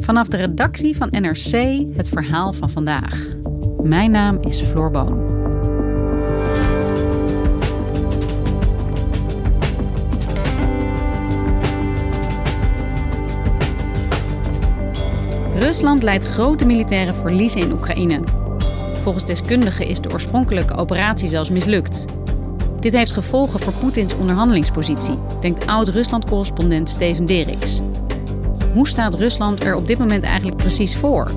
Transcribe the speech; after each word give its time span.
Vanaf 0.00 0.28
de 0.28 0.36
redactie 0.36 0.96
van 0.96 1.08
NRC 1.10 1.52
het 1.96 2.08
verhaal 2.08 2.52
van 2.52 2.70
vandaag. 2.70 3.26
Mijn 3.82 4.10
naam 4.10 4.38
is 4.40 4.60
Floor 4.60 4.90
Boon. 4.90 5.26
Rusland 15.58 16.02
leidt 16.02 16.24
grote 16.24 16.66
militaire 16.66 17.12
verliezen 17.12 17.60
in 17.60 17.72
Oekraïne. 17.72 18.20
Volgens 19.02 19.24
deskundigen 19.24 19.86
is 19.86 20.00
de 20.00 20.10
oorspronkelijke 20.10 20.74
operatie 20.74 21.28
zelfs 21.28 21.50
mislukt. 21.50 22.04
Dit 22.80 22.92
heeft 22.92 23.12
gevolgen 23.12 23.60
voor 23.60 23.72
Poetins 23.72 24.14
onderhandelingspositie, 24.14 25.18
denkt 25.40 25.66
oud-Rusland-correspondent 25.66 26.88
Steven 26.88 27.24
Deriks. 27.24 27.80
Hoe 28.78 28.88
staat 28.88 29.14
Rusland 29.14 29.64
er 29.64 29.74
op 29.74 29.86
dit 29.86 29.98
moment 29.98 30.22
eigenlijk 30.22 30.56
precies 30.56 30.96
voor? 30.96 31.30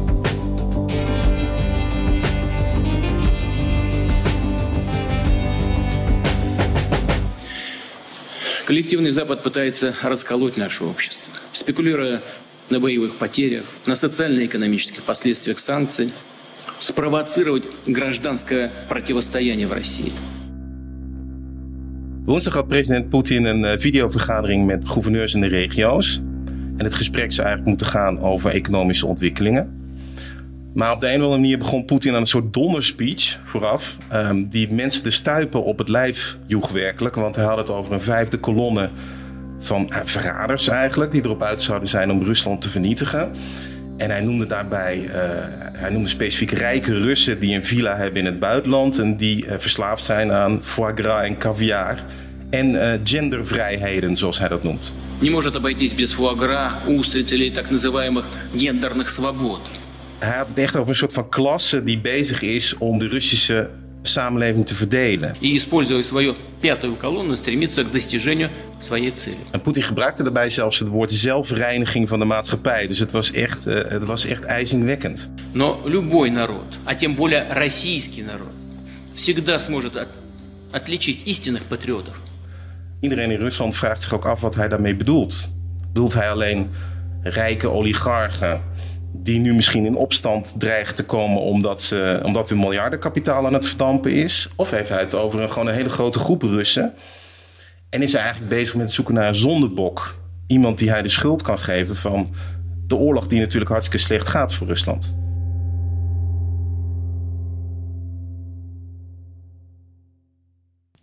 Коллективный 8.66 9.12
Запад 9.12 9.42
пытается 9.42 9.96
расколоть 10.04 10.56
наше 10.58 10.84
общество, 10.84 11.34
спекулируя 11.52 12.22
на 12.70 12.80
боевых 12.80 13.18
потерях, 13.18 13.64
на 13.88 13.96
социально-экономических 13.96 15.02
последствиях 15.02 15.58
санкций, 15.58 16.14
спровоцировать 16.78 17.68
гражданское 17.88 18.72
противостояние 18.88 19.68
в 19.68 19.74
России. 19.74 20.12
Woensdag 22.28 22.54
had 22.54 22.68
president 22.68 23.10
Poetin 23.10 23.46
een 23.46 23.66
eh, 23.66 23.80
videovergadering 23.80 24.66
met 24.66 24.88
gouverneurs 24.88 25.34
in 25.34 25.42
de 25.42 25.48
regio's. 25.48 26.22
En 26.82 26.88
het 26.88 26.96
gesprek 26.96 27.32
zou 27.32 27.48
eigenlijk 27.48 27.68
moeten 27.68 27.88
gaan 27.88 28.20
over 28.20 28.52
economische 28.52 29.08
ontwikkelingen. 29.08 29.80
Maar 30.74 30.94
op 30.94 31.02
de 31.02 31.08
een 31.08 31.18
of 31.18 31.22
andere 31.22 31.42
manier 31.42 31.58
begon 31.58 31.86
Poetin 31.86 32.14
aan 32.14 32.20
een 32.20 32.26
soort 32.26 32.54
donderspeech 32.54 33.40
vooraf. 33.44 33.98
Um, 34.14 34.50
die 34.50 34.74
mensen 34.74 35.04
de 35.04 35.12
stuipen 35.12 35.64
op 35.64 35.78
het 35.78 35.90
lijf 35.90 36.38
joeg 36.46 36.72
werkelijk. 36.72 37.16
Want 37.16 37.36
hij 37.36 37.46
had 37.46 37.58
het 37.58 37.70
over 37.70 37.94
een 37.94 38.02
vijfde 38.02 38.38
kolonne 38.38 38.90
van 39.60 39.90
uh, 39.90 39.98
verraders 40.04 40.68
eigenlijk. 40.68 41.12
Die 41.12 41.26
erop 41.26 41.42
uit 41.42 41.62
zouden 41.62 41.90
zijn 41.90 42.12
om 42.12 42.24
Rusland 42.24 42.62
te 42.62 42.70
vernietigen. 42.70 43.32
En 43.98 44.10
hij 44.10 44.22
noemde 44.22 44.46
daarbij, 44.46 44.98
uh, 44.98 45.14
hij 45.74 45.90
noemde 45.90 46.10
specifiek 46.10 46.52
rijke 46.52 46.94
Russen 46.94 47.40
die 47.40 47.56
een 47.56 47.66
villa 47.66 47.96
hebben 47.96 48.20
in 48.20 48.26
het 48.26 48.40
buitenland. 48.40 49.00
En 49.00 49.18
die 49.18 49.46
uh, 49.46 49.52
verslaafd 49.58 50.04
zijn 50.04 50.32
aan 50.32 50.64
foie 50.64 50.94
gras 50.96 51.24
en 51.24 51.38
caviar 51.38 51.98
En 52.51 53.01
gendervrijheden, 53.05 54.17
zoals 54.17 54.39
hij 54.39 54.49
dat 54.49 54.63
noemt. 54.63 54.93
Не 55.21 55.31
может 55.31 55.57
обойтись 55.57 55.93
без 55.93 56.13
фуагра, 56.13 56.83
устриц 56.87 57.33
или 57.33 57.51
так 57.51 57.71
называемых 57.71 58.25
гендерных 58.55 59.09
свобод. 59.09 59.61
Hij 60.19 60.37
had 60.37 60.49
het 60.49 60.59
echt 60.59 60.77
over 60.77 60.89
een 60.89 60.97
soort 60.97 61.13
van 61.13 61.29
klasse 61.29 61.85
die 61.85 61.99
bezig 61.99 62.43
is 62.43 62.75
om 62.79 62.99
de 62.99 63.09
Russische 63.09 63.71
samenleving 64.03 64.67
te 64.67 64.75
verdelen. 64.75 65.37
И, 65.41 65.57
используя 65.57 66.03
свою 66.03 66.37
пятую 66.61 66.97
колонну, 66.97 67.37
стремится 67.37 67.83
к 67.85 67.91
достижению 67.91 68.51
своей 68.81 69.11
цели. 69.11 69.39
En 69.51 69.61
Poetin 69.61 69.83
gebruikte 69.83 70.23
daarbij 70.23 70.51
zelfs 70.51 70.79
het 70.79 70.89
woord 70.89 71.13
zelfreiniging 71.13 72.09
van 72.09 72.19
de 72.19 72.25
maatschappij. 72.25 72.87
Dus 72.87 72.99
het 72.99 73.11
was 73.11 73.33
echt, 73.33 73.67
uh, 73.67 73.75
het 73.75 74.05
was 74.05 74.27
echt 74.27 74.45
ijzingwekkend. 74.45 75.31
Но 75.53 75.81
любой 75.85 76.31
народ, 76.31 76.77
а 76.85 76.95
тем 76.95 77.15
более 77.15 77.47
российский 77.49 78.23
народ, 78.23 78.53
всегда 79.15 79.59
сможет 79.59 79.97
от, 79.97 80.09
отличить 80.73 81.23
истинных 81.27 81.65
патриотов 81.65 82.21
Iedereen 83.02 83.32
in 83.32 83.38
Rusland 83.38 83.76
vraagt 83.76 84.02
zich 84.02 84.14
ook 84.14 84.26
af 84.26 84.42
wat 84.42 84.56
hij 84.56 84.68
daarmee 84.68 84.96
bedoelt. 84.96 85.50
Bedoelt 85.88 86.14
hij 86.14 86.32
alleen 86.32 86.70
rijke 87.22 87.70
oligarchen 87.70 88.62
die 89.14 89.40
nu 89.40 89.54
misschien 89.54 89.86
in 89.86 89.96
opstand 89.96 90.56
dreigen 90.58 90.96
te 90.96 91.06
komen 91.06 91.42
omdat, 91.42 91.82
ze, 91.82 92.20
omdat 92.24 92.50
hun 92.50 92.60
miljardenkapitaal 92.60 93.46
aan 93.46 93.54
het 93.54 93.68
verdampen 93.68 94.12
is? 94.12 94.50
Of 94.56 94.72
heeft 94.72 94.90
hij 94.90 95.00
het 95.00 95.16
over 95.16 95.42
een, 95.42 95.52
gewoon 95.52 95.68
een 95.68 95.74
hele 95.74 95.90
grote 95.90 96.20
groep 96.20 96.42
Russen? 96.42 96.94
En 97.90 98.02
is 98.02 98.12
hij 98.12 98.22
eigenlijk 98.22 98.52
bezig 98.52 98.76
met 98.76 98.92
zoeken 98.92 99.14
naar 99.14 99.28
een 99.28 99.36
zondebok? 99.36 100.16
Iemand 100.48 100.78
die 100.78 100.90
hij 100.90 101.02
de 101.02 101.10
schuld 101.10 101.42
kan 101.42 101.60
geven 101.60 101.96
van 101.96 102.28
de 102.88 102.96
oorlog 102.96 103.28
die 103.28 103.40
natuurlijk 103.40 103.72
hartstikke 103.72 104.06
slecht 104.06 104.30
gaat 104.30 104.54
voor 104.54 104.68
Rusland. 104.68 105.16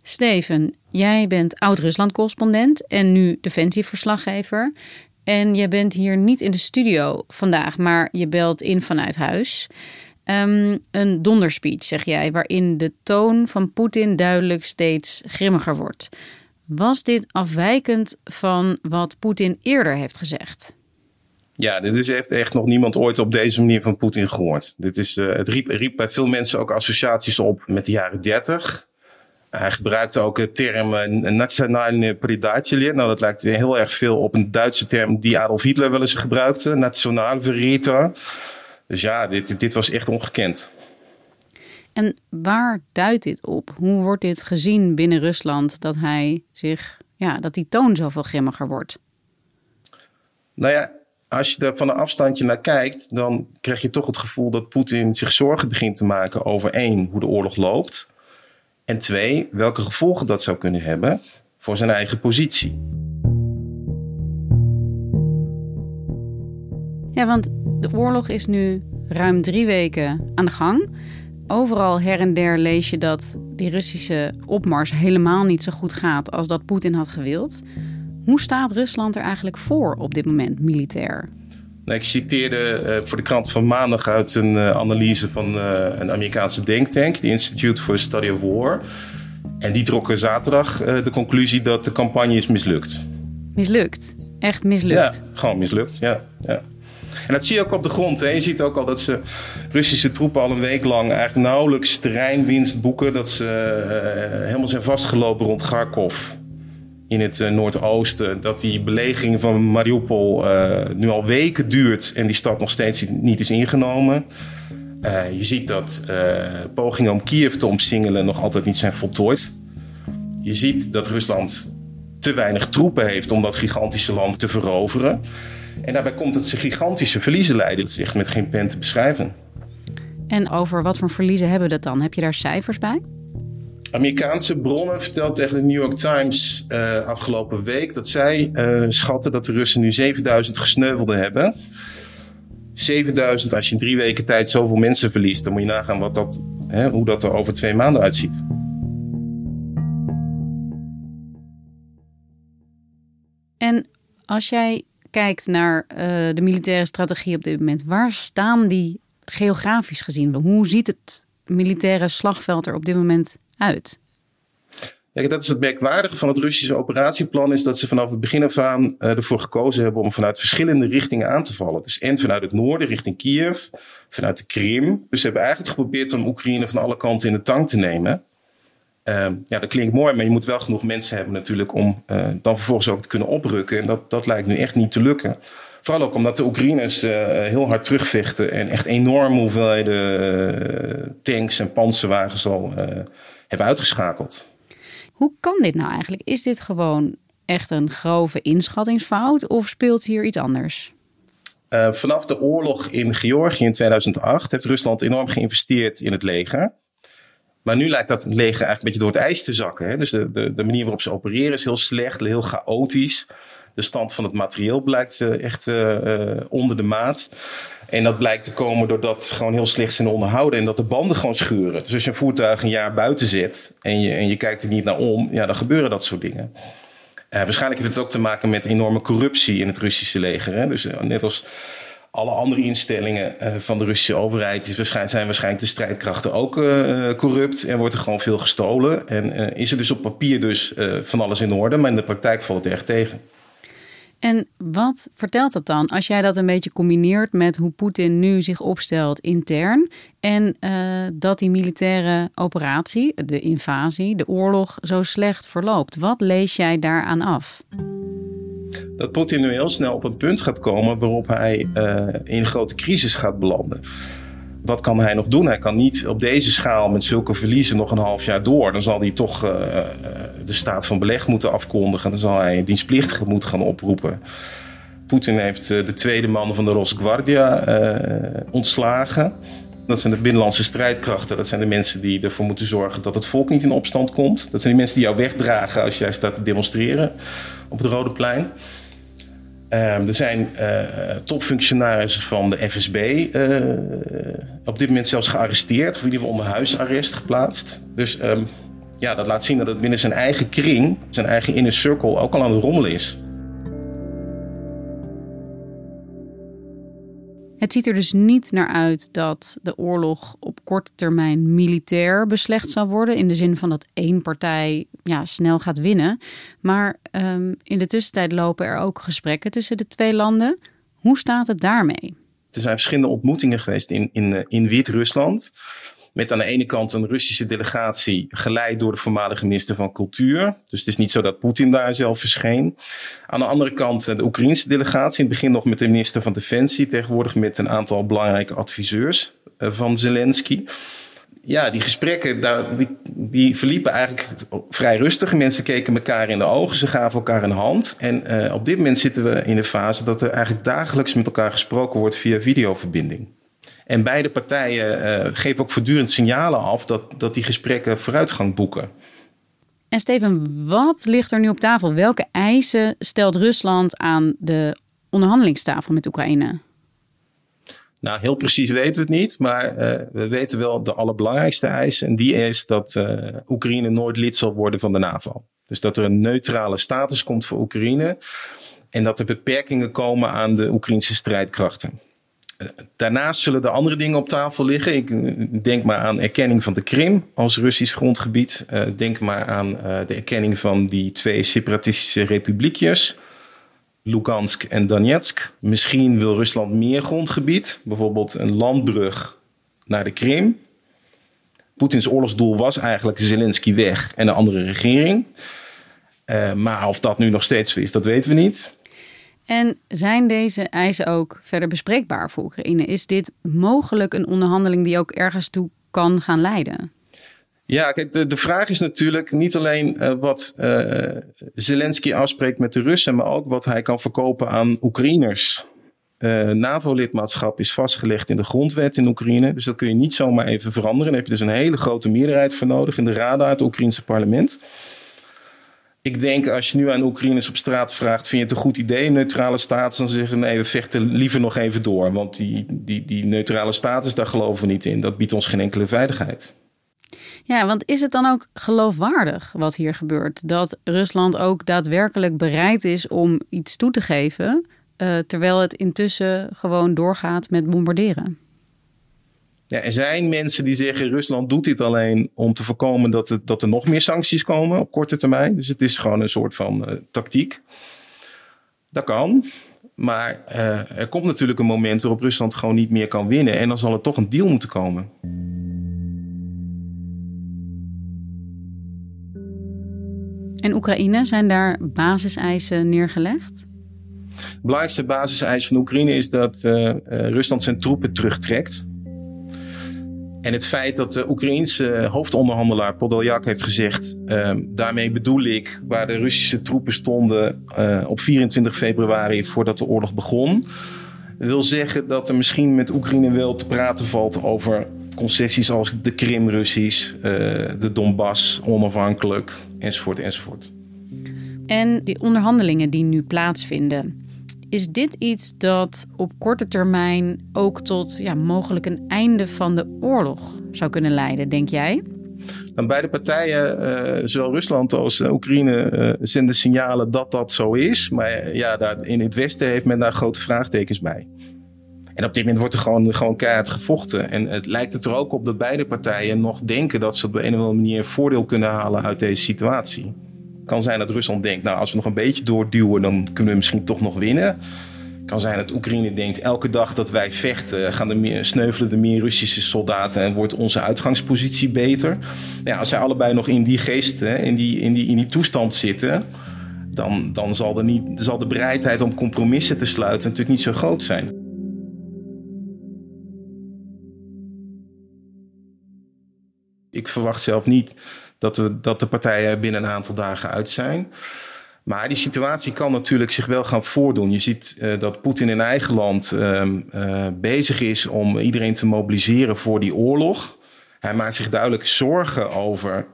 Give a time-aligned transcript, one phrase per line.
[0.09, 4.73] Steven, jij bent oud-Rusland-correspondent en nu defensieverslaggever.
[5.23, 9.67] En je bent hier niet in de studio vandaag, maar je belt in vanuit huis.
[10.25, 16.09] Um, een donderspeech, zeg jij, waarin de toon van Poetin duidelijk steeds grimmiger wordt.
[16.65, 20.75] Was dit afwijkend van wat Poetin eerder heeft gezegd?
[21.53, 24.73] Ja, dit is echt, echt nog niemand ooit op deze manier van Poetin gehoord.
[24.77, 28.87] Dit is, uh, het riep bij veel mensen ook associaties op met de jaren 30.
[29.49, 32.93] Hij gebruikte ook de term uh, nationale predatie.
[32.93, 36.13] Nou, dat lijkt heel erg veel op een Duitse term die Adolf Hitler wel eens
[36.13, 36.75] gebruikte.
[36.75, 38.11] Nationaal verrater.
[38.87, 40.71] Dus ja, dit, dit was echt ongekend.
[41.93, 43.73] En waar duidt dit op?
[43.77, 48.67] Hoe wordt dit gezien binnen Rusland dat hij zich, ja, dat die toon zoveel grimmiger
[48.67, 48.99] wordt?
[50.53, 50.91] Nou ja,
[51.27, 54.69] als je er van een afstandje naar kijkt, dan krijg je toch het gevoel dat
[54.69, 58.09] Poetin zich zorgen begint te maken over één, hoe de oorlog loopt.
[58.89, 61.21] En twee, welke gevolgen dat zou kunnen hebben
[61.57, 62.81] voor zijn eigen positie.
[67.11, 70.89] Ja, want de oorlog is nu ruim drie weken aan de gang.
[71.47, 76.31] Overal her en der lees je dat die Russische opmars helemaal niet zo goed gaat
[76.31, 77.61] als dat Poetin had gewild.
[78.25, 81.29] Hoe staat Rusland er eigenlijk voor op dit moment militair?
[81.85, 85.85] Nou, ik citeerde uh, voor de krant van maandag uit een uh, analyse van uh,
[85.97, 88.81] een Amerikaanse denktank, de Institute for Study of War.
[89.59, 93.03] En die trokken zaterdag de conclusie dat de campagne is mislukt.
[93.55, 94.15] Mislukt?
[94.39, 95.21] Echt mislukt?
[95.23, 96.21] Ja, gewoon mislukt, ja.
[96.39, 96.61] ja.
[97.27, 98.19] En dat zie je ook op de grond.
[98.19, 98.29] Hè.
[98.29, 99.19] Je ziet ook al dat ze
[99.71, 103.13] Russische troepen al een week lang eigenlijk nauwelijks terreinwinst boeken.
[103.13, 103.45] Dat ze
[104.45, 106.15] helemaal zijn vastgelopen rond Kharkov
[107.09, 108.41] in het uh, noordoosten.
[108.41, 113.05] Dat die belegering van Mariupol uh, nu al weken duurt en die stad nog steeds
[113.09, 114.25] niet is ingenomen.
[115.01, 116.03] Uh, je ziet dat
[116.73, 119.51] pogingen om Kiev te omsingelen nog altijd niet zijn voltooid.
[120.41, 121.73] Je ziet dat Rusland
[122.19, 125.21] te weinig troepen heeft om dat gigantische land te veroveren.
[125.81, 127.87] En daarbij komt dat ze gigantische verliezen leiden.
[127.97, 129.35] Echt met geen pen te beschrijven.
[130.27, 132.01] En over wat voor verliezen hebben we dat dan?
[132.01, 133.01] Heb je daar cijfers bij?
[133.91, 139.31] Amerikaanse bronnen vertelt tegen de New York Times uh, afgelopen week dat zij uh, schatten
[139.31, 141.55] dat de Russen nu 7000 gesneuvelden hebben.
[142.73, 146.15] 7000, als je in drie weken tijd zoveel mensen verliest, dan moet je nagaan wat
[146.15, 148.43] dat, hè, hoe dat er over twee maanden uitziet.
[153.57, 153.87] En
[154.25, 155.97] als jij kijkt naar uh,
[156.33, 160.35] de militaire strategie op dit moment, waar staan die geografisch gezien?
[160.35, 163.99] Hoe ziet het militaire slagveld er op dit moment uit?
[165.13, 168.43] Kijk, dat is het merkwaardige van het Russische operatieplan, is dat ze vanaf het begin
[168.43, 171.83] af aan uh, ervoor gekozen hebben om vanuit verschillende richtingen aan te vallen.
[171.83, 173.67] Dus en vanuit het noorden richting Kiev,
[174.09, 175.05] vanuit de Krim.
[175.09, 178.23] Dus ze hebben eigenlijk geprobeerd om Oekraïne van alle kanten in de tank te nemen.
[179.03, 182.27] Uh, ja, dat klinkt mooi, maar je moet wel genoeg mensen hebben natuurlijk om uh,
[182.41, 183.79] dan vervolgens ook te kunnen oprukken.
[183.79, 185.37] En dat, dat lijkt nu echt niet te lukken.
[185.81, 191.73] Vooral ook omdat de Oekraïners uh, heel hard terugvechten en echt enorme hoeveelheden tanks en
[191.73, 192.73] panzerwagens al
[193.47, 194.47] hebben uitgeschakeld.
[195.13, 196.21] Hoe kan dit nou eigenlijk?
[196.25, 197.15] Is dit gewoon
[197.45, 200.93] echt een grove inschattingsfout of speelt hier iets anders?
[201.91, 206.73] Vanaf de oorlog in Georgië in 2008 heeft Rusland enorm geïnvesteerd in het leger.
[207.61, 209.89] Maar nu lijkt dat leger eigenlijk een beetje door het ijs te zakken.
[209.89, 209.97] Hè?
[209.97, 213.27] Dus de, de, de, manier waarop ze opereren is heel slecht, heel chaotisch.
[213.79, 215.97] De stand van het materieel blijkt uh, echt uh,
[216.49, 217.29] onder de maat.
[217.89, 220.83] En dat blijkt te komen doordat ze gewoon heel slecht zijn onderhouden en dat de
[220.83, 221.83] banden gewoon schuren.
[221.83, 224.69] Dus als je een voertuig een jaar buiten zit en je, en je kijkt er
[224.69, 226.53] niet naar om, ja, dan gebeuren dat soort dingen.
[227.29, 230.53] Waarschijnlijk heeft het ook te maken met enorme corruptie in het Russische leger.
[230.53, 230.67] Hè?
[230.67, 231.45] Dus net als
[232.11, 236.53] alle andere instellingen van de Russische overheid is waarschijnlijk, zijn waarschijnlijk de strijdkrachten ook
[237.17, 239.07] corrupt en wordt er gewoon veel gestolen.
[239.07, 242.43] En is er dus op papier dus van alles in orde, maar in de praktijk
[242.43, 243.21] valt het erg tegen.
[244.19, 248.41] En wat vertelt dat dan als jij dat een beetje combineert met hoe Poetin nu
[248.41, 250.71] zich opstelt intern en uh,
[251.13, 255.97] dat die militaire operatie, de invasie, de oorlog zo slecht verloopt?
[255.97, 257.63] Wat lees jij daaraan af?
[258.97, 262.75] Dat Poetin nu heel snel op een punt gaat komen waarop hij uh, in grote
[262.75, 263.81] crisis gaat belanden
[264.69, 265.45] wat kan hij nog doen?
[265.45, 268.71] Hij kan niet op deze schaal met zulke verliezen nog een half jaar door.
[268.71, 269.51] Dan zal hij toch uh,
[270.45, 272.09] de staat van beleg moeten afkondigen.
[272.09, 274.21] Dan zal hij dienstplichtigen moeten gaan oproepen.
[275.07, 277.63] Poetin heeft uh, de tweede man van de Rosguardia
[278.51, 279.33] ontslagen.
[279.87, 281.37] Dat zijn de binnenlandse strijdkrachten.
[281.37, 284.47] Dat zijn de mensen die ervoor moeten zorgen dat het volk niet in opstand komt.
[284.51, 287.11] Dat zijn die mensen die jou wegdragen als jij staat te demonstreren
[287.67, 288.49] op het Rode Plein.
[289.73, 290.79] Um, er zijn uh,
[291.23, 293.59] topfunctionarissen van de FSB uh,
[294.65, 297.81] op dit moment zelfs gearresteerd, of in ieder geval onder huisarrest geplaatst.
[297.95, 298.47] Dus um,
[298.97, 302.33] ja, dat laat zien dat het binnen zijn eigen kring, zijn eigen inner circle, ook
[302.33, 303.17] al aan het rommelen is.
[307.59, 312.69] Het ziet er dus niet naar uit dat de oorlog op korte termijn militair beslecht
[312.69, 313.15] zal worden.
[313.15, 316.19] In de zin van dat één partij ja, snel gaat winnen.
[316.59, 320.59] Maar um, in de tussentijd lopen er ook gesprekken tussen de twee landen.
[320.93, 322.17] Hoe staat het daarmee?
[322.51, 325.51] Er zijn verschillende ontmoetingen geweest in, in, in Wit-Rusland.
[326.13, 330.55] Met aan de ene kant een Russische delegatie, geleid door de voormalige minister van Cultuur.
[330.67, 332.77] Dus het is niet zo dat Poetin daar zelf verscheen.
[333.25, 335.23] Aan de andere kant de Oekraïnse delegatie.
[335.23, 336.87] In het begin nog met de minister van Defensie.
[336.87, 340.63] Tegenwoordig met een aantal belangrijke adviseurs eh, van Zelensky.
[341.41, 342.41] Ja, die gesprekken
[342.77, 344.27] die, die verliepen eigenlijk
[344.69, 345.33] vrij rustig.
[345.33, 347.95] Mensen keken elkaar in de ogen, ze gaven elkaar een hand.
[347.99, 351.25] En uh, op dit moment zitten we in een fase dat er eigenlijk dagelijks met
[351.25, 353.27] elkaar gesproken wordt via videoverbinding.
[353.89, 358.89] En beide partijen uh, geven ook voortdurend signalen af dat, dat die gesprekken vooruitgang boeken.
[359.87, 361.93] En Steven, wat ligt er nu op tafel?
[361.93, 364.77] Welke eisen stelt Rusland aan de
[365.09, 366.59] onderhandelingstafel met Oekraïne?
[368.01, 369.77] Nou, heel precies weten we het niet, maar uh,
[370.11, 372.01] we weten wel de allerbelangrijkste eis.
[372.01, 373.17] En die is dat uh,
[373.47, 375.43] Oekraïne nooit lid zal worden van de NAVO.
[375.65, 378.17] Dus dat er een neutrale status komt voor Oekraïne.
[378.89, 381.99] En dat er beperkingen komen aan de Oekraïnse strijdkrachten.
[382.95, 384.95] Daarnaast zullen er andere dingen op tafel liggen.
[384.95, 388.65] Ik eh, denk maar aan erkenning van de Krim als Russisch grondgebied.
[388.73, 393.15] Uh, denk maar aan uh, de erkenning van die twee separatistische republiekjes.
[394.03, 395.51] Lugansk en Donetsk.
[395.59, 397.79] Misschien wil Rusland meer grondgebied.
[397.83, 399.37] Bijvoorbeeld een landbrug
[399.85, 400.59] naar de Krim.
[401.77, 405.25] Poetins oorlogsdoel was eigenlijk Zelensky weg en een andere regering.
[406.55, 408.71] Maar of dat nu nog steeds zo is, dat weten we niet.
[409.49, 412.85] En zijn deze eisen ook verder bespreekbaar voor Oekraïne?
[412.85, 416.91] Is dit mogelijk een onderhandeling die ook ergens toe kan gaan leiden?
[417.65, 421.17] Ja, kijk, de, vraag is natuurlijk niet alleen uh, wat uh,
[421.55, 425.65] Zelensky afspreekt met de Russen, maar ook wat hij kan verkopen aan Oekraïners.
[426.19, 429.53] Uh, NAVO-lidmaatschap is vastgelegd in de grondwet in Oekraïne.
[429.53, 431.07] Dus dat kun je niet zomaar even veranderen.
[431.07, 434.03] Daar heb je dus een hele grote meerderheid voor nodig in de Rada, het Oekraïnse
[434.03, 434.61] parlement.
[436.09, 438.77] Ik denk als je nu aan Oekraïners op straat vraagt: vind je het een goed
[438.77, 439.97] idee, neutrale status?
[439.97, 442.11] Dan zeggen ze nee, we vechten liever nog even door.
[442.11, 445.01] Want die, die, die neutrale status, daar geloven we niet in.
[445.01, 446.53] Dat biedt ons geen enkele veiligheid.
[447.43, 450.47] Ja, want is het dan ook geloofwaardig wat hier gebeurt?
[450.47, 454.65] Dat Rusland ook daadwerkelijk bereid is om iets toe te geven,
[454.97, 458.37] uh, terwijl het intussen gewoon doorgaat met bombarderen?
[459.69, 463.47] Ja, er zijn mensen die zeggen Rusland doet dit alleen om te voorkomen dat, het,
[463.47, 465.55] dat er nog meer sancties komen op korte termijn.
[465.55, 467.61] Dus het is gewoon een soort van uh, tactiek.
[468.91, 469.45] Dat kan.
[469.95, 473.57] Maar uh, er komt natuurlijk een moment waarop Rusland gewoon niet meer kan winnen.
[473.57, 475.09] En dan zal er toch een deal moeten komen.
[480.55, 483.67] En Oekraïne, zijn daar basiseisen neergelegd?
[484.35, 488.87] Het belangrijkste basiseis van Oekraïne is dat uh, Rusland zijn troepen terugtrekt.
[490.41, 496.07] En het feit dat de Oekraïense hoofdonderhandelaar Podoljak heeft gezegd: uh, daarmee bedoel ik waar
[496.07, 497.63] de Russische troepen stonden
[498.07, 500.63] op 24 februari voordat de oorlog begon.
[501.37, 506.11] Wil zeggen dat er misschien met Oekraïne wel te praten valt over concessies als de
[506.11, 507.13] Krim Russisch,
[507.79, 510.71] de Donbass onafhankelijk, enzovoort, enzovoort.
[511.65, 514.28] En die onderhandelingen die nu plaatsvinden,
[514.69, 519.97] is dit iets dat op korte termijn ook tot ja, mogelijk een einde van de
[520.01, 522.03] oorlog zou kunnen leiden, denk jij?
[522.75, 528.09] Dan beide partijen, uh, zowel Rusland als Oekraïne, uh, zenden signalen dat dat zo is.
[528.09, 531.27] Maar ja, daar, in het Westen heeft men daar grote vraagtekens bij.
[532.13, 534.31] En op dit moment wordt er gewoon, gewoon keihard gevochten.
[534.31, 537.35] En het lijkt het er ook op dat beide partijen nog denken dat ze op
[537.35, 540.13] een of andere manier voordeel kunnen halen uit deze situatie.
[540.69, 543.59] Kan zijn dat Rusland denkt, nou als we nog een beetje doorduwen, dan kunnen we
[543.59, 544.57] misschien toch nog winnen.
[545.25, 548.97] Kan zijn dat Oekraïne denkt, elke dag dat wij vechten, gaan er meer, sneuvelen er
[548.97, 552.17] meer Russische soldaten en wordt onze uitgangspositie beter.
[552.63, 555.73] Ja, als zij allebei nog in die geest, in die, in die, in die toestand
[555.73, 556.25] zitten,
[556.87, 560.73] dan, dan zal, er niet, zal de bereidheid om compromissen te sluiten natuurlijk niet zo
[560.73, 561.38] groot zijn.
[566.91, 567.93] Ik verwacht zelf niet
[568.37, 571.13] dat, we, dat de partijen binnen een aantal dagen uit zijn.
[571.83, 574.31] Maar die situatie kan natuurlijk zich wel gaan voordoen.
[574.31, 576.61] Je ziet uh, dat Poetin in eigen land uh,
[576.93, 580.57] uh, bezig is om iedereen te mobiliseren voor die oorlog.
[580.99, 583.05] Hij maakt zich duidelijk zorgen over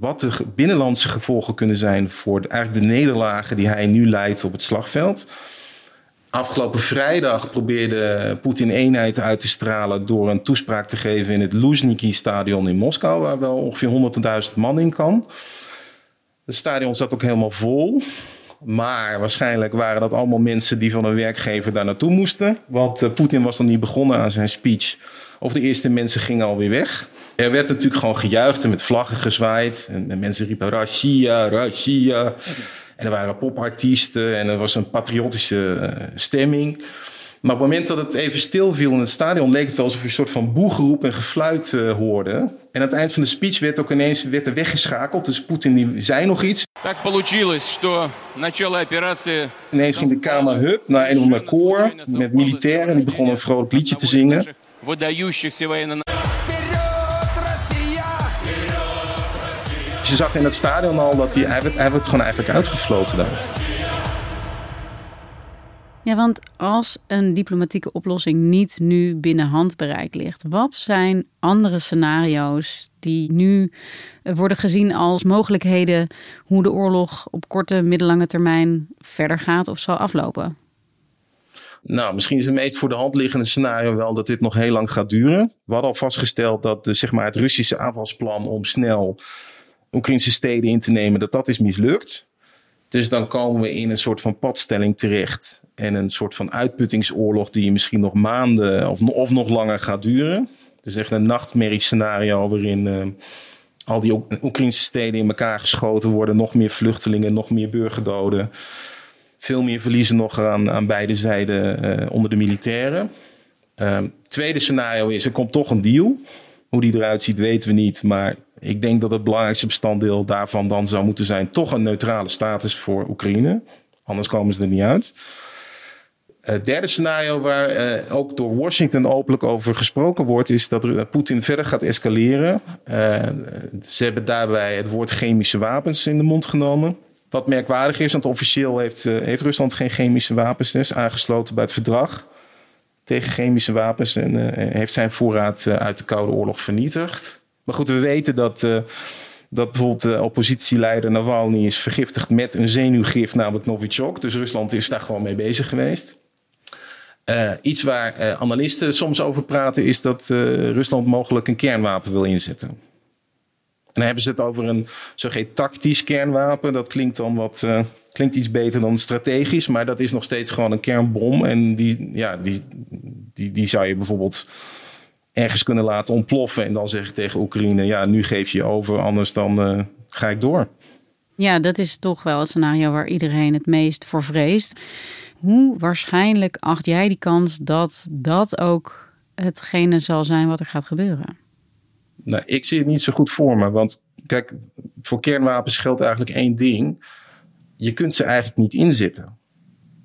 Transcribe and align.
wat 0.00 0.20
de 0.20 0.30
binnenlandse 0.54 1.08
gevolgen 1.08 1.54
kunnen 1.54 1.76
zijn 1.76 2.10
voor 2.10 2.40
eigenlijk 2.40 2.82
de 2.82 2.90
nederlagen 2.92 3.56
die 3.56 3.68
hij 3.68 3.86
nu 3.86 4.08
leidt 4.08 4.44
op 4.44 4.52
het 4.52 4.62
slagveld. 4.62 5.26
Afgelopen 6.32 6.80
vrijdag 6.80 7.50
probeerde 7.50 8.38
Poetin 8.42 8.70
eenheid 8.70 9.20
uit 9.20 9.40
te 9.40 9.48
stralen 9.48 10.06
door 10.06 10.30
een 10.30 10.42
toespraak 10.42 10.88
te 10.88 10.96
geven 10.96 11.34
in 11.34 11.40
het 11.40 11.52
Luzhniki-stadion 11.52 12.68
in 12.68 12.76
Moskou, 12.76 13.22
waar 13.22 13.38
wel 13.38 13.56
ongeveer 13.56 14.12
100.000 14.48 14.54
man 14.54 14.80
in 14.80 14.90
kan. 14.90 15.24
Het 16.46 16.54
stadion 16.54 16.94
zat 16.94 17.12
ook 17.12 17.22
helemaal 17.22 17.50
vol. 17.50 18.02
Maar 18.64 19.20
waarschijnlijk 19.20 19.72
waren 19.72 20.00
dat 20.00 20.12
allemaal 20.12 20.38
mensen 20.38 20.78
die 20.78 20.92
van 20.92 21.04
een 21.04 21.14
werkgever 21.14 21.72
daar 21.72 21.84
naartoe 21.84 22.10
moesten. 22.10 22.58
Want 22.66 23.02
uh, 23.02 23.10
Poetin 23.10 23.42
was 23.42 23.58
nog 23.58 23.68
niet 23.68 23.80
begonnen 23.80 24.18
aan 24.18 24.30
zijn 24.30 24.48
speech. 24.48 24.96
Of 25.38 25.52
de 25.52 25.60
eerste 25.60 25.88
mensen 25.88 26.20
gingen 26.20 26.46
alweer 26.46 26.70
weg. 26.70 27.08
Er 27.34 27.50
werd 27.50 27.68
natuurlijk 27.68 28.00
gewoon 28.00 28.16
gejuicht 28.16 28.64
en 28.64 28.70
met 28.70 28.82
vlaggen 28.82 29.16
gezwaaid. 29.16 29.88
En, 29.90 30.10
en 30.10 30.18
mensen 30.18 30.46
riepen 30.46 30.68
Russia, 30.68 31.48
Russia. 31.48 32.34
En 33.01 33.05
er 33.05 33.11
waren 33.11 33.37
popartiesten 33.37 34.37
en 34.37 34.47
er 34.47 34.57
was 34.57 34.75
een 34.75 34.89
patriotische 34.89 35.77
uh, 35.81 36.07
stemming. 36.15 36.83
Maar 37.41 37.55
op 37.55 37.61
het 37.61 37.69
moment 37.69 37.87
dat 37.87 37.97
het 37.97 38.13
even 38.13 38.39
stil 38.39 38.73
viel 38.73 38.91
in 38.91 38.99
het 38.99 39.09
stadion, 39.09 39.51
leek 39.51 39.67
het 39.67 39.75
wel 39.75 39.85
alsof 39.85 40.01
je 40.01 40.07
een 40.07 40.13
soort 40.13 40.29
van 40.29 40.53
boegeroep 40.53 41.03
en 41.03 41.13
gefluit 41.13 41.71
uh, 41.71 41.91
hoorde. 41.91 42.31
En 42.31 42.51
aan 42.71 42.81
het 42.81 42.93
eind 42.93 43.13
van 43.13 43.23
de 43.23 43.29
speech 43.29 43.59
werd 43.59 43.79
ook 43.79 43.91
ineens 43.91 44.23
werd 44.23 44.47
er 44.47 44.53
weggeschakeld. 44.53 45.25
Dus 45.25 45.43
Poetin 45.43 45.75
die 45.75 46.01
zei 46.01 46.25
nog 46.25 46.43
iets. 46.43 46.65
Так 46.81 47.01
получилось, 47.01 47.71
что 47.71 48.09
начало 48.35 48.79
операции... 48.79 49.49
Ineens 49.71 49.97
ging 49.97 50.09
de 50.09 50.19
kamer 50.19 50.55
hup 50.55 50.81
naar 50.87 51.09
een 51.09 51.17
of 51.17 51.23
ander 51.23 51.43
koor 51.43 51.93
met 52.05 52.33
militairen. 52.33 52.95
Die 52.95 53.05
begonnen 53.05 53.33
een 53.33 53.39
vrolijk 53.39 53.71
liedje 53.71 53.95
te 53.95 54.07
zingen. 54.07 54.45
Zag 60.22 60.34
in 60.34 60.44
het 60.44 60.54
stadion 60.54 60.98
al 60.98 61.16
dat 61.16 61.34
hij, 61.34 61.44
hij, 61.44 61.62
werd, 61.62 61.76
hij 61.76 61.90
werd 61.90 62.04
gewoon 62.04 62.20
eigenlijk 62.20 62.54
uitgefloten 62.54 63.16
daar. 63.16 63.60
Ja, 66.04 66.16
want 66.16 66.38
als 66.56 66.98
een 67.06 67.34
diplomatieke 67.34 67.92
oplossing 67.92 68.38
niet 68.38 68.78
nu 68.80 69.16
binnen 69.16 69.46
handbereik 69.46 70.14
ligt, 70.14 70.44
wat 70.48 70.74
zijn 70.74 71.26
andere 71.38 71.78
scenario's 71.78 72.88
die 72.98 73.32
nu 73.32 73.72
worden 74.22 74.56
gezien 74.56 74.94
als 74.94 75.24
mogelijkheden 75.24 76.06
hoe 76.44 76.62
de 76.62 76.72
oorlog 76.72 77.26
op 77.30 77.48
korte, 77.48 77.82
middellange 77.82 78.26
termijn 78.26 78.86
verder 78.98 79.38
gaat 79.38 79.68
of 79.68 79.78
zal 79.78 79.96
aflopen? 79.96 80.56
Nou, 81.82 82.14
misschien 82.14 82.38
is 82.38 82.46
het 82.46 82.54
meest 82.54 82.78
voor 82.78 82.88
de 82.88 82.94
hand 82.94 83.14
liggende 83.14 83.46
scenario 83.46 83.94
wel 83.94 84.14
dat 84.14 84.26
dit 84.26 84.40
nog 84.40 84.54
heel 84.54 84.72
lang 84.72 84.90
gaat 84.90 85.10
duren. 85.10 85.52
We 85.64 85.72
hadden 85.72 85.90
al 85.90 85.96
vastgesteld 85.96 86.62
dat 86.62 86.84
de, 86.84 86.94
zeg 86.94 87.12
maar, 87.12 87.24
het 87.24 87.36
Russische 87.36 87.78
aanvalsplan 87.78 88.46
om 88.46 88.64
snel 88.64 89.18
Oekraïnse 89.92 90.32
steden 90.32 90.70
in 90.70 90.80
te 90.80 90.90
nemen, 90.90 91.20
dat 91.20 91.32
dat 91.32 91.48
is 91.48 91.58
mislukt. 91.58 92.26
Dus 92.88 93.08
dan 93.08 93.26
komen 93.26 93.60
we 93.60 93.74
in 93.74 93.90
een 93.90 93.98
soort 93.98 94.20
van 94.20 94.38
padstelling 94.38 94.98
terecht. 94.98 95.62
En 95.74 95.94
een 95.94 96.10
soort 96.10 96.34
van 96.34 96.52
uitputtingsoorlog 96.52 97.50
die 97.50 97.72
misschien 97.72 98.00
nog 98.00 98.12
maanden 98.12 98.90
of, 98.90 99.00
of 99.00 99.30
nog 99.30 99.48
langer 99.48 99.78
gaat 99.78 100.02
duren. 100.02 100.48
Dus 100.82 100.96
echt 100.96 101.10
een 101.10 101.26
nachtmerriescenario 101.26 102.48
waarin 102.48 102.86
uh, 102.86 103.02
al 103.84 104.00
die 104.00 104.24
Oekraïnse 104.42 104.82
steden 104.82 105.20
in 105.20 105.28
elkaar 105.28 105.60
geschoten 105.60 106.10
worden. 106.10 106.36
Nog 106.36 106.54
meer 106.54 106.70
vluchtelingen, 106.70 107.32
nog 107.32 107.50
meer 107.50 107.68
burgerdoden. 107.68 108.50
Veel 109.38 109.62
meer 109.62 109.80
verliezen 109.80 110.16
nog 110.16 110.40
aan, 110.40 110.70
aan 110.70 110.86
beide 110.86 111.16
zijden 111.16 111.84
uh, 111.84 112.10
onder 112.10 112.30
de 112.30 112.36
militairen. 112.36 113.10
Uh, 113.82 113.98
tweede 114.22 114.58
scenario 114.58 115.08
is, 115.08 115.24
er 115.24 115.32
komt 115.32 115.52
toch 115.52 115.70
een 115.70 115.82
deal. 115.82 116.16
Hoe 116.68 116.80
die 116.80 116.94
eruit 116.94 117.22
ziet 117.22 117.36
weten 117.36 117.68
we 117.68 117.74
niet, 117.74 118.02
maar 118.02 118.34
ik 118.62 118.82
denk 118.82 119.00
dat 119.00 119.10
het 119.10 119.24
belangrijkste 119.24 119.66
bestanddeel 119.66 120.24
daarvan 120.24 120.68
dan 120.68 120.86
zou 120.86 121.04
moeten 121.04 121.24
zijn 121.24 121.50
toch 121.50 121.72
een 121.72 121.82
neutrale 121.82 122.28
status 122.28 122.78
voor 122.78 123.08
Oekraïne. 123.08 123.62
Anders 124.04 124.28
komen 124.28 124.54
ze 124.54 124.62
er 124.62 124.68
niet 124.68 124.82
uit. 124.82 125.14
Het 126.40 126.64
derde 126.64 126.86
scenario 126.86 127.40
waar 127.40 127.76
uh, 127.76 128.14
ook 128.14 128.36
door 128.36 128.56
Washington 128.56 129.06
openlijk 129.06 129.42
over 129.42 129.74
gesproken 129.74 130.24
wordt, 130.24 130.50
is 130.50 130.68
dat 130.68 131.10
Poetin 131.10 131.42
verder 131.42 131.64
gaat 131.64 131.82
escaleren. 131.82 132.60
Uh, 132.90 133.22
ze 133.80 134.04
hebben 134.04 134.24
daarbij 134.24 134.76
het 134.76 134.88
woord 134.88 135.10
chemische 135.10 135.58
wapens 135.58 136.06
in 136.06 136.16
de 136.16 136.22
mond 136.22 136.46
genomen. 136.46 136.96
Wat 137.30 137.46
merkwaardig 137.46 138.00
is, 138.00 138.12
want 138.12 138.24
officieel 138.24 138.78
heeft, 138.78 139.04
uh, 139.04 139.20
heeft 139.20 139.42
Rusland 139.42 139.74
geen 139.74 139.90
chemische 139.90 140.34
wapens, 140.34 140.74
is 140.74 140.94
aangesloten 140.94 141.54
bij 141.54 141.64
het 141.64 141.72
verdrag 141.72 142.26
tegen 143.04 143.32
chemische 143.32 143.72
wapens 143.72 144.16
en 144.16 144.54
heeft 144.76 144.92
zijn 144.92 145.10
voorraad 145.10 145.66
uit 145.66 145.98
de 145.98 146.04
Koude 146.04 146.32
Oorlog 146.32 146.60
vernietigd. 146.60 147.41
Maar 147.64 147.74
goed, 147.74 147.88
we 147.88 147.98
weten 147.98 148.36
dat, 148.36 148.60
dat 149.48 149.72
bijvoorbeeld 149.72 150.00
de 150.00 150.22
oppositieleider 150.22 151.10
Navalny 151.10 151.66
is 151.66 151.76
vergiftigd 151.76 152.30
met 152.30 152.54
een 152.54 152.68
zenuwgif, 152.68 153.34
namelijk 153.34 153.66
Novichok. 153.66 154.20
Dus 154.20 154.34
Rusland 154.34 154.72
is 154.72 154.88
daar 154.88 155.00
gewoon 155.00 155.22
mee 155.22 155.34
bezig 155.34 155.68
geweest. 155.68 156.20
Uh, 157.24 157.52
iets 157.60 157.82
waar 157.82 158.36
analisten 158.38 158.94
soms 158.94 159.20
over 159.20 159.42
praten 159.42 159.84
is 159.84 160.00
dat 160.00 160.26
Rusland 160.28 161.06
mogelijk 161.06 161.48
een 161.48 161.56
kernwapen 161.56 162.12
wil 162.12 162.24
inzetten. 162.24 162.68
En 162.68 162.78
dan 163.92 164.04
hebben 164.04 164.22
ze 164.22 164.30
het 164.30 164.40
over 164.40 164.64
een 164.64 164.86
zogeheten 165.14 165.54
tactisch 165.54 166.04
kernwapen. 166.04 166.72
Dat 166.72 166.88
klinkt 166.88 167.16
dan 167.16 167.34
wat 167.34 167.66
klinkt 168.12 168.34
iets 168.34 168.50
beter 168.50 168.80
dan 168.80 168.98
strategisch, 168.98 169.66
maar 169.66 169.86
dat 169.86 170.00
is 170.00 170.12
nog 170.12 170.24
steeds 170.24 170.50
gewoon 170.50 170.72
een 170.72 170.80
kernbom. 170.80 171.44
En 171.44 171.74
die, 171.74 172.10
ja, 172.12 172.36
die, 172.36 172.62
die, 173.34 173.52
die 173.52 173.66
zou 173.66 173.86
je 173.86 173.96
bijvoorbeeld 173.96 174.48
ergens 175.32 175.62
kunnen 175.62 175.84
laten 175.84 176.14
ontploffen 176.14 176.64
en 176.64 176.72
dan 176.72 176.88
zeggen 176.88 177.14
tegen 177.14 177.40
Oekraïne: 177.40 177.84
ja, 177.84 178.04
nu 178.06 178.22
geef 178.22 178.50
je 178.50 178.64
over, 178.64 178.98
anders 178.98 179.32
dan 179.32 179.86
ga 180.08 180.28
ik 180.28 180.40
door. 180.40 180.68
Ja, 181.36 181.58
dat 181.58 181.78
is 181.78 181.98
toch 181.98 182.22
wel 182.22 182.38
het 182.38 182.48
scenario 182.48 182.92
waar 182.92 183.08
iedereen 183.08 183.54
het 183.54 183.66
meest 183.66 184.04
voor 184.04 184.22
vreest. 184.22 184.80
Hoe 185.38 185.78
waarschijnlijk 185.78 186.56
acht 186.60 186.86
jij 186.86 187.08
die 187.08 187.16
kans 187.16 187.58
dat 187.62 188.06
dat 188.10 188.58
ook 188.58 189.12
hetgene 189.34 190.00
zal 190.00 190.24
zijn 190.24 190.48
wat 190.48 190.60
er 190.60 190.66
gaat 190.66 190.84
gebeuren? 190.84 191.36
Nou, 192.24 192.42
ik 192.46 192.64
zie 192.64 192.78
het 192.78 192.86
niet 192.86 193.02
zo 193.02 193.12
goed 193.12 193.30
voor 193.30 193.56
me. 193.56 193.70
Want 193.70 194.02
kijk, 194.26 194.56
voor 195.02 195.20
kernwapens 195.20 195.78
geldt 195.78 196.00
eigenlijk 196.00 196.30
één 196.30 196.56
ding. 196.56 197.04
Je 197.76 197.92
kunt 197.92 198.14
ze 198.14 198.24
eigenlijk 198.24 198.56
niet 198.56 198.74
inzetten. 198.74 199.38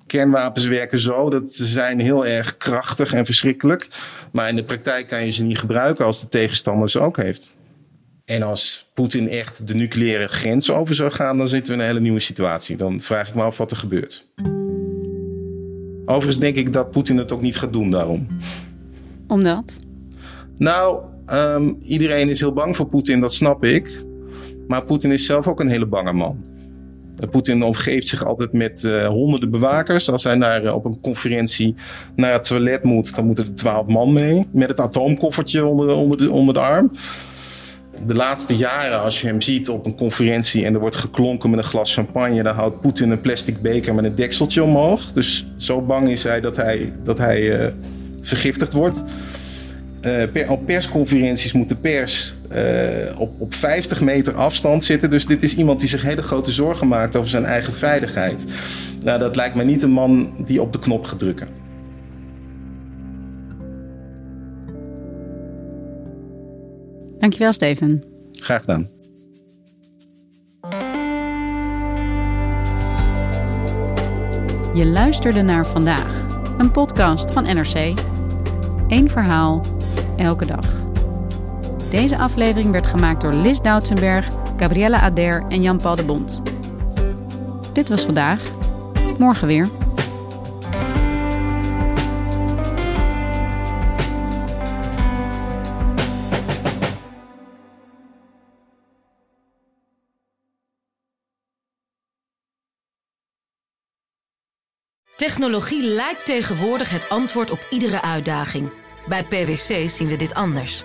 Kernwapens 0.08 0.66
werken 0.66 0.98
zo 0.98 1.30
dat 1.30 1.48
ze 1.48 1.66
zijn 1.66 2.00
heel 2.00 2.26
erg 2.26 2.56
krachtig 2.56 3.12
en 3.12 3.24
verschrikkelijk. 3.24 3.88
Maar 4.32 4.48
in 4.48 4.56
de 4.56 4.64
praktijk 4.64 5.08
kan 5.08 5.24
je 5.24 5.30
ze 5.30 5.44
niet 5.44 5.58
gebruiken 5.58 6.04
als 6.04 6.20
de 6.20 6.28
tegenstander 6.28 6.90
ze 6.90 7.00
ook 7.00 7.16
heeft. 7.16 7.54
En 8.24 8.42
als 8.42 8.90
Poetin 8.94 9.28
echt 9.28 9.66
de 9.66 9.74
nucleaire 9.74 10.28
grens 10.28 10.70
over 10.70 10.94
zou 10.94 11.10
gaan, 11.10 11.38
dan 11.38 11.48
zitten 11.48 11.72
we 11.72 11.78
in 11.78 11.84
een 11.84 11.90
hele 11.90 12.00
nieuwe 12.00 12.20
situatie. 12.20 12.76
Dan 12.76 13.00
vraag 13.00 13.28
ik 13.28 13.34
me 13.34 13.42
af 13.42 13.58
wat 13.58 13.70
er 13.70 13.76
gebeurt. 13.76 14.28
Overigens 16.04 16.38
denk 16.38 16.56
ik 16.56 16.72
dat 16.72 16.90
Poetin 16.90 17.16
het 17.16 17.32
ook 17.32 17.40
niet 17.40 17.58
gaat 17.58 17.72
doen 17.72 17.90
daarom. 17.90 18.26
Omdat? 19.26 19.80
Nou, 20.56 21.02
um, 21.32 21.76
iedereen 21.82 22.28
is 22.28 22.40
heel 22.40 22.52
bang 22.52 22.76
voor 22.76 22.86
Poetin, 22.86 23.20
dat 23.20 23.34
snap 23.34 23.64
ik. 23.64 24.04
Maar 24.66 24.84
Poetin 24.84 25.12
is 25.12 25.26
zelf 25.26 25.46
ook 25.46 25.60
een 25.60 25.68
hele 25.68 25.86
bange 25.86 26.12
man. 26.12 26.47
Poetin 27.26 27.62
omgeeft 27.62 28.06
zich 28.06 28.26
altijd 28.26 28.52
met 28.52 28.82
uh, 28.82 29.06
honderden 29.06 29.50
bewakers. 29.50 30.10
Als 30.10 30.24
hij 30.24 30.34
naar, 30.34 30.64
uh, 30.64 30.74
op 30.74 30.84
een 30.84 31.00
conferentie 31.00 31.74
naar 32.16 32.32
het 32.32 32.44
toilet 32.44 32.82
moet, 32.82 33.14
dan 33.14 33.26
moeten 33.26 33.44
er 33.44 33.54
twaalf 33.54 33.86
man 33.86 34.12
mee. 34.12 34.46
Met 34.52 34.68
het 34.68 34.80
atoomkoffertje 34.80 35.66
onder, 35.66 35.94
onder, 35.94 36.18
de, 36.18 36.30
onder 36.30 36.54
de 36.54 36.60
arm 36.60 36.90
de 38.06 38.14
laatste 38.14 38.56
jaren, 38.56 39.00
als 39.00 39.20
je 39.20 39.26
hem 39.26 39.40
ziet 39.40 39.68
op 39.68 39.86
een 39.86 39.94
conferentie 39.94 40.64
en 40.64 40.74
er 40.74 40.80
wordt 40.80 40.96
geklonken 40.96 41.50
met 41.50 41.58
een 41.58 41.64
glas 41.64 41.94
champagne, 41.94 42.42
dan 42.42 42.54
houdt 42.54 42.80
Poetin 42.80 43.10
een 43.10 43.20
plastic 43.20 43.60
beker 43.62 43.94
met 43.94 44.04
een 44.04 44.14
dekseltje 44.14 44.62
omhoog. 44.62 45.12
Dus 45.12 45.46
zo 45.56 45.80
bang 45.82 46.08
is 46.08 46.24
hij 46.24 46.40
dat 46.40 46.56
hij, 46.56 46.92
dat 47.02 47.18
hij 47.18 47.72
vergiftigd 48.20 48.72
wordt. 48.72 49.04
Per, 50.00 50.50
op 50.50 50.66
persconferenties 50.66 51.52
moet 51.52 51.68
de 51.68 51.76
pers 51.76 52.37
uh, 52.54 53.20
op, 53.20 53.40
op 53.40 53.54
50 53.54 54.00
meter 54.00 54.34
afstand 54.34 54.82
zitten. 54.82 55.10
Dus 55.10 55.26
dit 55.26 55.42
is 55.42 55.56
iemand 55.56 55.80
die 55.80 55.88
zich 55.88 56.02
hele 56.02 56.22
grote 56.22 56.50
zorgen 56.50 56.88
maakt 56.88 57.16
over 57.16 57.30
zijn 57.30 57.44
eigen 57.44 57.72
veiligheid. 57.72 58.46
Nou, 59.02 59.18
dat 59.18 59.36
lijkt 59.36 59.54
mij 59.54 59.64
niet 59.64 59.82
een 59.82 59.90
man 59.90 60.34
die 60.44 60.62
op 60.62 60.72
de 60.72 60.78
knop 60.78 61.04
gaat 61.04 61.18
drukken. 61.18 61.48
Dankjewel, 67.18 67.52
Steven. 67.52 68.04
Graag 68.32 68.60
gedaan. 68.60 68.88
Je 74.74 74.86
luisterde 74.86 75.42
naar 75.42 75.66
vandaag, 75.66 76.26
een 76.58 76.70
podcast 76.70 77.32
van 77.32 77.42
NRC. 77.42 77.92
Eén 78.88 79.10
verhaal, 79.10 79.64
elke 80.16 80.46
dag. 80.46 80.77
Deze 81.90 82.18
aflevering 82.18 82.70
werd 82.70 82.86
gemaakt 82.86 83.20
door 83.20 83.32
Lis 83.32 83.60
Doutsenberg, 83.60 84.28
Gabrielle 84.56 84.96
Ader 84.96 85.44
en 85.48 85.62
Jan-Paul 85.62 85.96
de 85.96 86.04
Bond. 86.04 86.42
Dit 87.72 87.88
was 87.88 88.04
vandaag. 88.04 88.42
Morgen 89.18 89.46
weer. 89.46 89.68
Technologie 105.16 105.82
lijkt 105.82 106.24
tegenwoordig 106.24 106.90
het 106.90 107.08
antwoord 107.08 107.50
op 107.50 107.66
iedere 107.70 108.02
uitdaging. 108.02 108.70
Bij 109.06 109.24
PwC 109.24 109.88
zien 109.88 110.08
we 110.08 110.16
dit 110.16 110.34
anders. 110.34 110.84